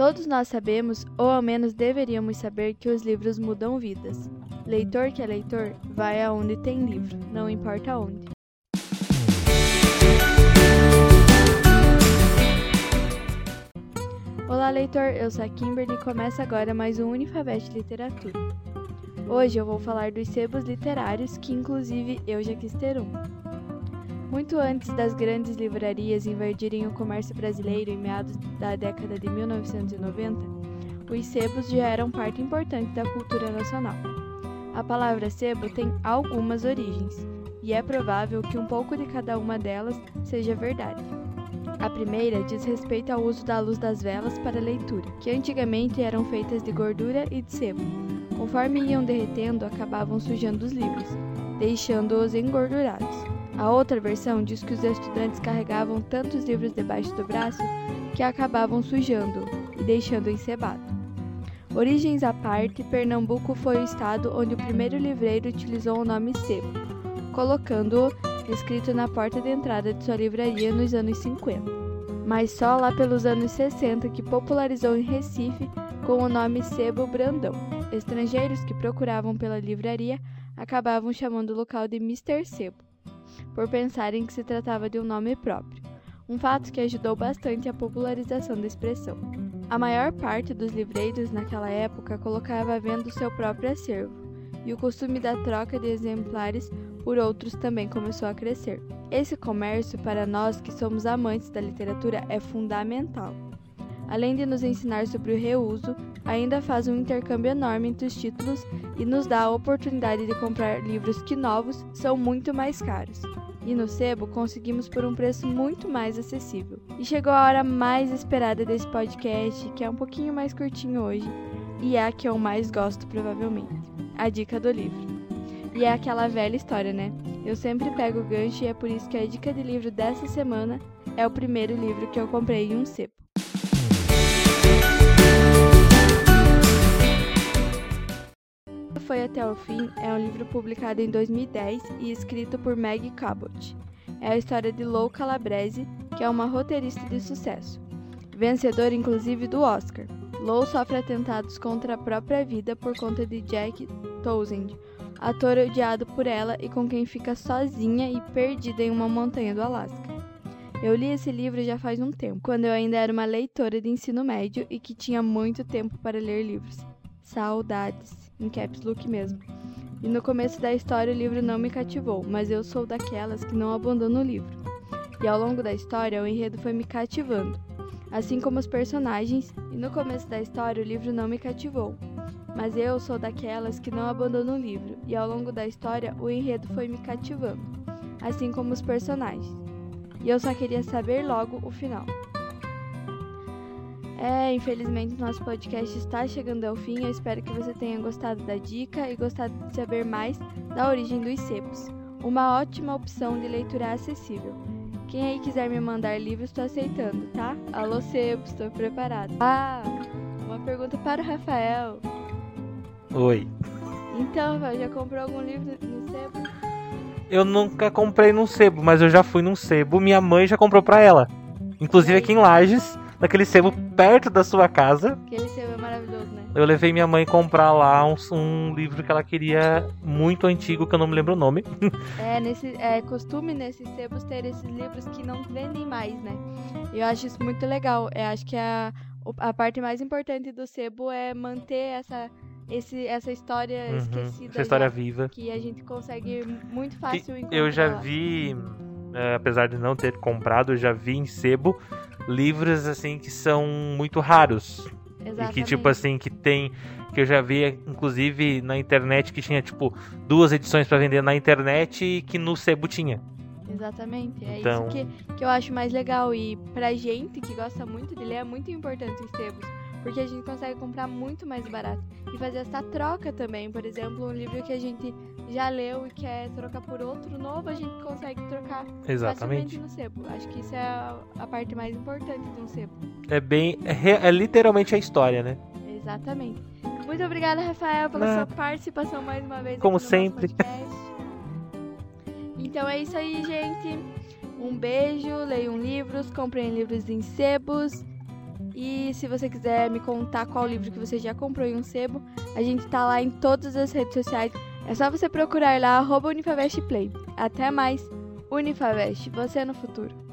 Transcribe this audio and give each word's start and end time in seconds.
Todos 0.00 0.24
nós 0.24 0.48
sabemos, 0.48 1.04
ou 1.18 1.28
ao 1.28 1.42
menos 1.42 1.74
deveríamos 1.74 2.38
saber, 2.38 2.72
que 2.72 2.88
os 2.88 3.02
livros 3.02 3.38
mudam 3.38 3.78
vidas. 3.78 4.30
Leitor 4.66 5.12
que 5.12 5.20
é 5.20 5.26
leitor, 5.26 5.76
vai 5.94 6.22
aonde 6.22 6.56
tem 6.62 6.86
livro, 6.86 7.18
não 7.30 7.50
importa 7.50 7.98
onde. 7.98 8.30
Olá, 14.48 14.70
leitor! 14.70 15.14
Eu 15.14 15.30
sou 15.30 15.44
a 15.44 15.48
Kimberly 15.50 15.92
e 15.92 15.98
começa 16.02 16.42
agora 16.42 16.72
mais 16.72 16.98
um 16.98 17.10
Unifabete 17.10 17.70
Literatura. 17.70 18.32
Hoje 19.28 19.58
eu 19.58 19.66
vou 19.66 19.78
falar 19.78 20.10
dos 20.12 20.28
sebos 20.28 20.64
literários, 20.64 21.36
que 21.36 21.52
inclusive 21.52 22.18
eu 22.26 22.42
já 22.42 22.54
quis 22.54 22.72
ter 22.72 22.98
um. 22.98 23.39
Muito 24.30 24.60
antes 24.60 24.88
das 24.94 25.12
grandes 25.12 25.56
livrarias 25.56 26.24
invadirem 26.24 26.86
o 26.86 26.92
comércio 26.92 27.34
brasileiro 27.34 27.90
em 27.90 27.96
meados 27.96 28.36
da 28.60 28.76
década 28.76 29.18
de 29.18 29.28
1990, 29.28 30.38
os 31.10 31.26
sebos 31.26 31.68
já 31.68 31.88
eram 31.88 32.12
parte 32.12 32.40
importante 32.40 32.92
da 32.92 33.02
cultura 33.02 33.50
nacional. 33.50 33.96
A 34.72 34.84
palavra 34.84 35.28
sebo 35.28 35.68
tem 35.68 35.92
algumas 36.04 36.64
origens, 36.64 37.26
e 37.60 37.72
é 37.72 37.82
provável 37.82 38.40
que 38.40 38.56
um 38.56 38.66
pouco 38.66 38.96
de 38.96 39.04
cada 39.06 39.36
uma 39.36 39.58
delas 39.58 40.00
seja 40.22 40.54
verdade. 40.54 41.02
A 41.80 41.90
primeira 41.90 42.44
diz 42.44 42.64
respeito 42.64 43.10
ao 43.10 43.22
uso 43.22 43.44
da 43.44 43.58
luz 43.58 43.78
das 43.78 44.00
velas 44.00 44.38
para 44.38 44.60
leitura, 44.60 45.10
que 45.20 45.30
antigamente 45.30 46.02
eram 46.02 46.24
feitas 46.26 46.62
de 46.62 46.70
gordura 46.70 47.24
e 47.32 47.42
de 47.42 47.52
sebo. 47.52 47.80
Conforme 48.38 48.80
iam 48.80 49.04
derretendo, 49.04 49.66
acabavam 49.66 50.20
sujando 50.20 50.64
os 50.64 50.72
livros, 50.72 51.08
deixando-os 51.58 52.32
engordurados. 52.32 53.39
A 53.60 53.70
outra 53.70 54.00
versão 54.00 54.42
diz 54.42 54.62
que 54.62 54.72
os 54.72 54.82
estudantes 54.82 55.38
carregavam 55.38 56.00
tantos 56.00 56.46
livros 56.46 56.72
debaixo 56.72 57.14
do 57.14 57.26
braço 57.26 57.62
que 58.16 58.22
acabavam 58.22 58.82
sujando 58.82 59.44
e 59.78 59.84
deixando 59.84 60.30
encebado. 60.30 60.80
Origens 61.74 62.22
à 62.22 62.32
parte, 62.32 62.82
Pernambuco 62.84 63.54
foi 63.54 63.76
o 63.76 63.84
estado 63.84 64.32
onde 64.34 64.54
o 64.54 64.56
primeiro 64.56 64.96
livreiro 64.96 65.50
utilizou 65.50 65.98
o 65.98 66.04
nome 66.06 66.32
sebo, 66.38 66.68
colocando-o 67.34 68.10
escrito 68.50 68.94
na 68.94 69.06
porta 69.06 69.42
de 69.42 69.50
entrada 69.50 69.92
de 69.92 70.04
sua 70.04 70.16
livraria 70.16 70.72
nos 70.72 70.94
anos 70.94 71.18
50. 71.18 71.70
Mas 72.24 72.52
só 72.52 72.78
lá 72.78 72.90
pelos 72.92 73.26
anos 73.26 73.50
60 73.50 74.08
que 74.08 74.22
popularizou 74.22 74.96
em 74.96 75.02
Recife 75.02 75.68
com 76.06 76.22
o 76.22 76.30
nome 76.30 76.62
Sebo 76.62 77.06
Brandão. 77.06 77.52
Estrangeiros 77.92 78.64
que 78.64 78.72
procuravam 78.72 79.36
pela 79.36 79.60
livraria 79.60 80.18
acabavam 80.56 81.12
chamando 81.12 81.50
o 81.50 81.56
local 81.56 81.86
de 81.86 81.98
Mr. 81.98 82.46
Sebo 82.46 82.89
por 83.54 83.68
pensarem 83.68 84.26
que 84.26 84.32
se 84.32 84.44
tratava 84.44 84.88
de 84.88 84.98
um 84.98 85.04
nome 85.04 85.36
próprio, 85.36 85.82
um 86.28 86.38
fato 86.38 86.72
que 86.72 86.80
ajudou 86.80 87.16
bastante 87.16 87.68
a 87.68 87.74
popularização 87.74 88.56
da 88.56 88.66
expressão. 88.66 89.18
A 89.68 89.78
maior 89.78 90.12
parte 90.12 90.54
dos 90.54 90.72
livreiros 90.72 91.30
naquela 91.30 91.68
época 91.68 92.18
colocava 92.18 92.74
à 92.74 92.78
venda 92.78 93.08
o 93.08 93.12
seu 93.12 93.30
próprio 93.36 93.70
acervo, 93.70 94.14
e 94.64 94.72
o 94.72 94.76
costume 94.76 95.18
da 95.18 95.36
troca 95.42 95.78
de 95.78 95.88
exemplares 95.88 96.70
por 97.02 97.18
outros 97.18 97.54
também 97.54 97.88
começou 97.88 98.28
a 98.28 98.34
crescer. 98.34 98.80
Esse 99.10 99.36
comércio, 99.36 99.98
para 99.98 100.26
nós 100.26 100.60
que 100.60 100.72
somos 100.72 101.06
amantes 101.06 101.50
da 101.50 101.60
literatura, 101.60 102.24
é 102.28 102.38
fundamental. 102.38 103.34
Além 104.10 104.34
de 104.34 104.44
nos 104.44 104.64
ensinar 104.64 105.06
sobre 105.06 105.32
o 105.32 105.38
reuso, 105.38 105.94
ainda 106.24 106.60
faz 106.60 106.88
um 106.88 106.96
intercâmbio 106.96 107.52
enorme 107.52 107.88
entre 107.88 108.08
os 108.08 108.14
títulos 108.16 108.66
e 108.98 109.04
nos 109.04 109.24
dá 109.24 109.42
a 109.42 109.50
oportunidade 109.50 110.26
de 110.26 110.34
comprar 110.34 110.82
livros 110.82 111.22
que 111.22 111.36
novos 111.36 111.86
são 111.94 112.16
muito 112.16 112.52
mais 112.52 112.82
caros. 112.82 113.22
E 113.64 113.72
no 113.72 113.86
sebo 113.86 114.26
conseguimos 114.26 114.88
por 114.88 115.04
um 115.04 115.14
preço 115.14 115.46
muito 115.46 115.88
mais 115.88 116.18
acessível. 116.18 116.80
E 116.98 117.04
chegou 117.04 117.32
a 117.32 117.44
hora 117.44 117.62
mais 117.62 118.10
esperada 118.10 118.64
desse 118.64 118.86
podcast, 118.88 119.70
que 119.74 119.84
é 119.84 119.88
um 119.88 119.94
pouquinho 119.94 120.34
mais 120.34 120.52
curtinho 120.52 121.02
hoje, 121.02 121.28
e 121.80 121.94
é 121.94 122.04
a 122.04 122.10
que 122.10 122.28
eu 122.28 122.36
mais 122.36 122.68
gosto 122.68 123.06
provavelmente. 123.06 123.72
A 124.18 124.28
dica 124.28 124.58
do 124.58 124.72
livro. 124.72 125.06
E 125.72 125.84
é 125.84 125.92
aquela 125.92 126.26
velha 126.26 126.56
história, 126.56 126.92
né? 126.92 127.12
Eu 127.46 127.54
sempre 127.54 127.90
pego 127.92 128.18
o 128.18 128.24
gancho 128.24 128.64
e 128.64 128.66
é 128.66 128.74
por 128.74 128.90
isso 128.90 129.08
que 129.08 129.16
a 129.16 129.24
dica 129.24 129.52
de 129.52 129.62
livro 129.62 129.88
dessa 129.88 130.26
semana 130.26 130.80
é 131.16 131.24
o 131.24 131.30
primeiro 131.30 131.76
livro 131.76 132.10
que 132.10 132.18
eu 132.18 132.26
comprei 132.26 132.72
em 132.72 132.76
um 132.76 132.84
sebo. 132.84 133.12
Foi 139.10 139.24
até 139.24 139.44
o 139.44 139.56
fim 139.56 139.90
é 140.00 140.12
um 140.12 140.24
livro 140.24 140.46
publicado 140.46 141.02
em 141.02 141.10
2010 141.10 141.82
e 141.98 142.12
escrito 142.12 142.56
por 142.56 142.76
Meg 142.76 143.10
Cabot. 143.10 143.76
É 144.20 144.28
a 144.28 144.38
história 144.38 144.72
de 144.72 144.84
Lou 144.84 145.10
Calabrese, 145.10 145.84
que 146.16 146.22
é 146.22 146.30
uma 146.30 146.46
roteirista 146.46 147.00
de 147.08 147.20
sucesso, 147.20 147.80
vencedora 148.36 148.94
inclusive 148.94 149.48
do 149.48 149.62
Oscar. 149.62 150.06
Lou 150.40 150.64
sofre 150.64 150.98
atentados 150.98 151.58
contra 151.58 151.94
a 151.94 151.98
própria 151.98 152.44
vida 152.44 152.76
por 152.76 152.96
conta 152.96 153.26
de 153.26 153.40
Jack 153.40 153.84
Townsend, 154.22 154.78
ator 155.18 155.58
odiado 155.58 156.06
por 156.06 156.28
ela 156.28 156.56
e 156.60 156.68
com 156.68 156.88
quem 156.88 157.04
fica 157.04 157.34
sozinha 157.34 158.08
e 158.08 158.20
perdida 158.32 158.84
em 158.84 158.92
uma 158.92 159.08
montanha 159.08 159.52
do 159.52 159.60
Alasca. 159.60 160.08
Eu 160.84 160.94
li 160.94 161.06
esse 161.06 161.32
livro 161.32 161.60
já 161.64 161.76
faz 161.76 161.98
um 161.98 162.12
tempo, 162.12 162.38
quando 162.44 162.66
eu 162.66 162.72
ainda 162.72 162.96
era 162.96 163.12
uma 163.12 163.24
leitora 163.24 163.80
de 163.80 163.88
ensino 163.88 164.22
médio 164.22 164.68
e 164.70 164.78
que 164.78 164.94
tinha 164.94 165.20
muito 165.20 165.64
tempo 165.64 165.98
para 165.98 166.20
ler 166.20 166.44
livros. 166.44 166.78
Saudades 167.30 168.32
em 168.40 168.48
caps 168.48 168.80
look 168.80 169.08
mesmo. 169.08 169.38
E 170.02 170.08
no 170.08 170.20
começo 170.20 170.60
da 170.60 170.74
história 170.74 171.14
o 171.14 171.16
livro 171.16 171.40
não 171.40 171.58
me 171.58 171.70
cativou, 171.70 172.24
mas 172.28 172.50
eu 172.50 172.64
sou 172.64 172.84
daquelas 172.84 173.44
que 173.44 173.54
não 173.54 173.72
abandonam 173.72 174.22
o 174.22 174.24
livro. 174.24 174.50
E 175.22 175.28
ao 175.28 175.38
longo 175.38 175.62
da 175.62 175.72
história 175.72 176.20
o 176.20 176.26
enredo 176.26 176.58
foi 176.58 176.72
me 176.72 176.82
cativando, 176.82 177.56
assim 178.10 178.40
como 178.40 178.58
os 178.58 178.66
personagens, 178.66 179.54
e 179.70 179.76
no 179.76 179.92
começo 179.92 180.26
da 180.26 180.40
história 180.40 180.82
o 180.82 180.86
livro 180.86 181.12
não 181.12 181.28
me 181.28 181.38
cativou. 181.38 181.94
Mas 182.56 182.76
eu 182.76 182.98
sou 182.98 183.16
daquelas 183.16 183.78
que 183.78 183.92
não 183.92 184.08
abandonam 184.08 184.56
o 184.56 184.60
livro, 184.60 184.98
e 185.06 185.14
ao 185.14 185.28
longo 185.28 185.52
da 185.52 185.68
história 185.68 186.16
o 186.18 186.28
enredo 186.28 186.66
foi 186.74 186.88
me 186.88 186.98
cativando, 186.98 187.62
assim 188.20 188.50
como 188.50 188.72
os 188.72 188.82
personagens. 188.82 189.46
E 190.20 190.30
eu 190.30 190.40
só 190.40 190.52
queria 190.52 190.82
saber 190.82 191.24
logo 191.24 191.60
o 191.62 191.70
final. 191.70 192.04
É, 194.20 194.52
infelizmente 194.52 195.18
nosso 195.18 195.42
podcast 195.42 195.96
está 195.96 196.26
chegando 196.26 196.64
ao 196.64 196.76
fim. 196.76 197.02
Eu 197.02 197.10
espero 197.10 197.40
que 197.40 197.52
você 197.54 197.72
tenha 197.72 197.98
gostado 197.98 198.42
da 198.44 198.56
dica 198.56 199.10
e 199.10 199.16
gostado 199.16 199.54
de 199.68 199.74
saber 199.74 200.04
mais 200.04 200.38
da 200.76 200.90
origem 200.90 201.20
dos 201.20 201.40
sebos. 201.40 201.88
Uma 202.22 202.60
ótima 202.60 202.94
opção 202.94 203.40
de 203.40 203.48
leitura 203.48 203.92
acessível. 203.92 204.54
Quem 205.08 205.24
aí 205.24 205.38
quiser 205.40 205.70
me 205.70 205.80
mandar 205.80 206.20
livros, 206.20 206.50
estou 206.50 206.64
aceitando, 206.64 207.28
tá? 207.28 207.56
Alô, 207.72 208.02
sebos, 208.02 208.50
estou 208.50 208.70
preparado. 208.70 209.34
Ah, 209.40 209.82
uma 210.44 210.58
pergunta 210.60 210.98
para 210.98 211.22
o 211.22 211.24
Rafael. 211.24 211.98
Oi. 213.14 213.48
Então, 214.18 214.58
Rafael, 214.58 214.80
já 214.80 214.88
comprou 214.90 215.22
algum 215.22 215.40
livro 215.40 215.78
no 215.82 216.06
sebo? 216.10 216.46
Eu 217.30 217.44
nunca 217.44 217.90
comprei 217.90 218.34
num 218.34 218.46
sebo, 218.46 218.82
mas 218.82 219.00
eu 219.00 219.08
já 219.08 219.22
fui 219.22 219.40
num 219.40 219.56
sebo. 219.56 219.98
Minha 219.98 220.20
mãe 220.20 220.46
já 220.46 220.58
comprou 220.58 220.82
para 220.82 221.00
ela. 221.00 221.26
Inclusive 221.80 222.18
aqui 222.18 222.32
em 222.32 222.36
Lages 222.36 222.98
naquele 223.20 223.44
sebo 223.44 223.70
perto 223.94 224.30
da 224.30 224.42
sua 224.42 224.68
casa. 224.68 225.18
Aquele 225.26 225.48
sebo 225.50 225.74
é 225.74 225.76
maravilhoso, 225.76 226.26
né? 226.32 226.44
Eu 226.54 226.64
levei 226.64 226.92
minha 226.92 227.06
mãe 227.06 227.24
comprar 227.24 227.72
lá 227.72 228.04
um, 228.04 228.16
um, 228.32 228.74
livro 228.74 229.04
que 229.04 229.10
ela 229.10 229.22
queria 229.22 229.86
muito 230.02 230.46
antigo, 230.46 230.86
que 230.86 230.94
eu 230.94 230.98
não 230.98 231.06
me 231.06 231.14
lembro 231.14 231.34
o 231.34 231.36
nome. 231.36 231.62
é, 232.18 232.40
nesse, 232.40 232.74
é 232.78 233.00
costume 233.02 233.54
nesses 233.54 233.88
sebos 233.90 234.24
ter 234.24 234.44
esses 234.44 234.64
livros 234.64 235.06
que 235.08 235.22
não 235.22 235.44
vendem 235.44 235.86
mais, 235.86 236.14
né? 236.22 236.32
Eu 236.92 237.04
acho 237.06 237.26
isso 237.26 237.40
muito 237.42 237.64
legal. 237.66 238.08
Eu 238.14 238.24
acho 238.24 238.44
que 238.44 238.56
a, 238.56 238.92
a 239.38 239.52
parte 239.52 239.80
mais 239.80 240.00
importante 240.00 240.50
do 240.50 240.66
sebo 240.66 241.10
é 241.10 241.32
manter 241.34 242.00
essa, 242.00 242.28
esse, 242.68 243.06
essa 243.06 243.30
história 243.30 243.90
uhum, 243.90 243.96
esquecida. 243.98 244.50
Essa 244.50 244.62
história 244.62 244.88
viva. 244.88 245.28
Que 245.28 245.52
a 245.52 245.58
gente 245.58 245.84
consegue 245.84 246.44
muito 246.72 246.98
fácil 246.98 247.36
encontrar. 247.36 247.56
Eu 247.56 247.70
já 247.70 247.88
vi, 248.00 248.56
é, 249.14 249.34
apesar 249.34 249.68
de 249.68 249.78
não 249.78 249.94
ter 249.94 250.18
comprado, 250.18 250.72
eu 250.72 250.76
já 250.76 250.92
vi 250.92 251.16
em 251.16 251.26
sebo 251.26 251.78
livros 252.28 252.86
assim 252.86 253.18
que 253.18 253.30
são 253.30 253.66
muito 253.96 254.20
raros. 254.20 254.88
Exatamente. 255.24 255.50
E 255.50 255.52
que 255.54 255.62
tipo 255.62 255.88
assim, 255.88 256.18
que 256.18 256.30
tem 256.30 256.72
que 257.12 257.20
eu 257.20 257.26
já 257.26 257.40
vi 257.40 257.78
inclusive 257.86 258.62
na 258.62 258.78
internet 258.78 259.32
que 259.32 259.42
tinha 259.42 259.60
tipo 259.60 259.92
duas 260.28 260.52
edições 260.52 260.86
para 260.86 260.98
vender 260.98 261.22
na 261.22 261.34
internet 261.34 262.04
e 262.04 262.22
que 262.22 262.38
no 262.38 262.56
sebo 262.56 262.86
tinha. 262.86 263.20
Exatamente, 263.68 264.44
é 264.44 264.58
então... 264.58 264.88
isso 264.88 264.96
que, 264.96 265.34
que 265.34 265.44
eu 265.44 265.48
acho 265.48 265.72
mais 265.72 265.92
legal. 265.92 266.34
E 266.34 266.56
pra 266.74 266.92
gente 266.94 267.40
que 267.40 267.54
gosta 267.54 267.86
muito 267.86 268.14
dele, 268.14 268.34
é 268.34 268.44
muito 268.44 268.70
importante 268.70 269.22
os 269.22 269.30
sebos 269.30 269.79
porque 270.02 270.20
a 270.20 270.26
gente 270.26 270.42
consegue 270.44 270.78
comprar 270.78 271.06
muito 271.06 271.46
mais 271.46 271.66
barato 271.68 272.02
e 272.32 272.38
fazer 272.38 272.58
essa 272.58 272.82
troca 272.82 273.32
também. 273.32 273.70
Por 273.70 273.84
exemplo, 273.84 274.26
um 274.26 274.32
livro 274.32 274.62
que 274.62 274.72
a 274.72 274.78
gente 274.78 275.14
já 275.48 275.68
leu 275.68 276.06
e 276.06 276.10
quer 276.10 276.48
trocar 276.50 276.80
por 276.80 277.02
outro 277.02 277.36
novo, 277.38 277.68
a 277.68 277.74
gente 277.74 278.02
consegue 278.02 278.40
trocar 278.48 278.86
Exatamente. 279.06 279.74
facilmente 279.74 279.78
no 279.78 279.88
sebo. 279.88 280.26
Acho 280.28 280.48
que 280.48 280.60
isso 280.60 280.74
é 280.74 280.80
a, 280.80 281.18
a 281.38 281.46
parte 281.46 281.74
mais 281.74 281.94
importante 281.94 282.48
de 282.50 282.60
um 282.60 282.68
sebo. 282.68 282.92
É 283.28 283.40
bem, 283.40 283.78
é, 283.84 284.26
é, 284.26 284.30
literalmente 284.30 284.94
a 284.94 284.98
história, 284.98 285.42
né? 285.42 285.58
Exatamente. 285.88 286.62
Muito 287.06 287.24
obrigada, 287.24 287.60
Rafael, 287.60 288.08
pela 288.08 288.26
ah. 288.26 288.34
sua 288.36 288.56
participação 288.56 289.22
mais 289.22 289.44
uma 289.44 289.62
vez. 289.62 289.78
Como 289.80 289.98
sempre. 289.98 290.54
Então 292.56 292.88
é 292.88 292.98
isso 292.98 293.16
aí, 293.16 293.42
gente. 293.44 293.98
Um 294.60 294.76
beijo, 294.76 295.34
leiam 295.44 295.76
livros, 295.76 296.30
comprem 296.30 296.70
livros 296.70 297.08
em 297.08 297.22
sebos 297.22 298.04
E 298.82 299.12
se 299.12 299.28
você 299.28 299.50
quiser 299.50 299.90
me 299.90 300.00
contar 300.00 300.46
qual 300.46 300.66
livro 300.66 300.90
que 300.90 300.98
você 300.98 301.18
já 301.18 301.34
comprou 301.34 301.66
em 301.66 301.76
um 301.76 301.82
sebo, 301.82 302.22
a 302.56 302.62
gente 302.62 302.88
tá 302.88 303.04
lá 303.06 303.20
em 303.20 303.30
todas 303.30 303.76
as 303.76 303.92
redes 303.92 304.14
sociais. 304.14 304.50
É 304.88 304.94
só 304.94 305.10
você 305.10 305.28
procurar 305.28 305.78
lá, 305.78 305.98
arroba 305.98 306.30
Unifavest 306.30 306.80
Play. 306.88 307.12
Até 307.36 307.70
mais! 307.70 308.02
Unifavest, 308.50 309.28
você 309.28 309.66
no 309.66 309.74
futuro. 309.74 310.29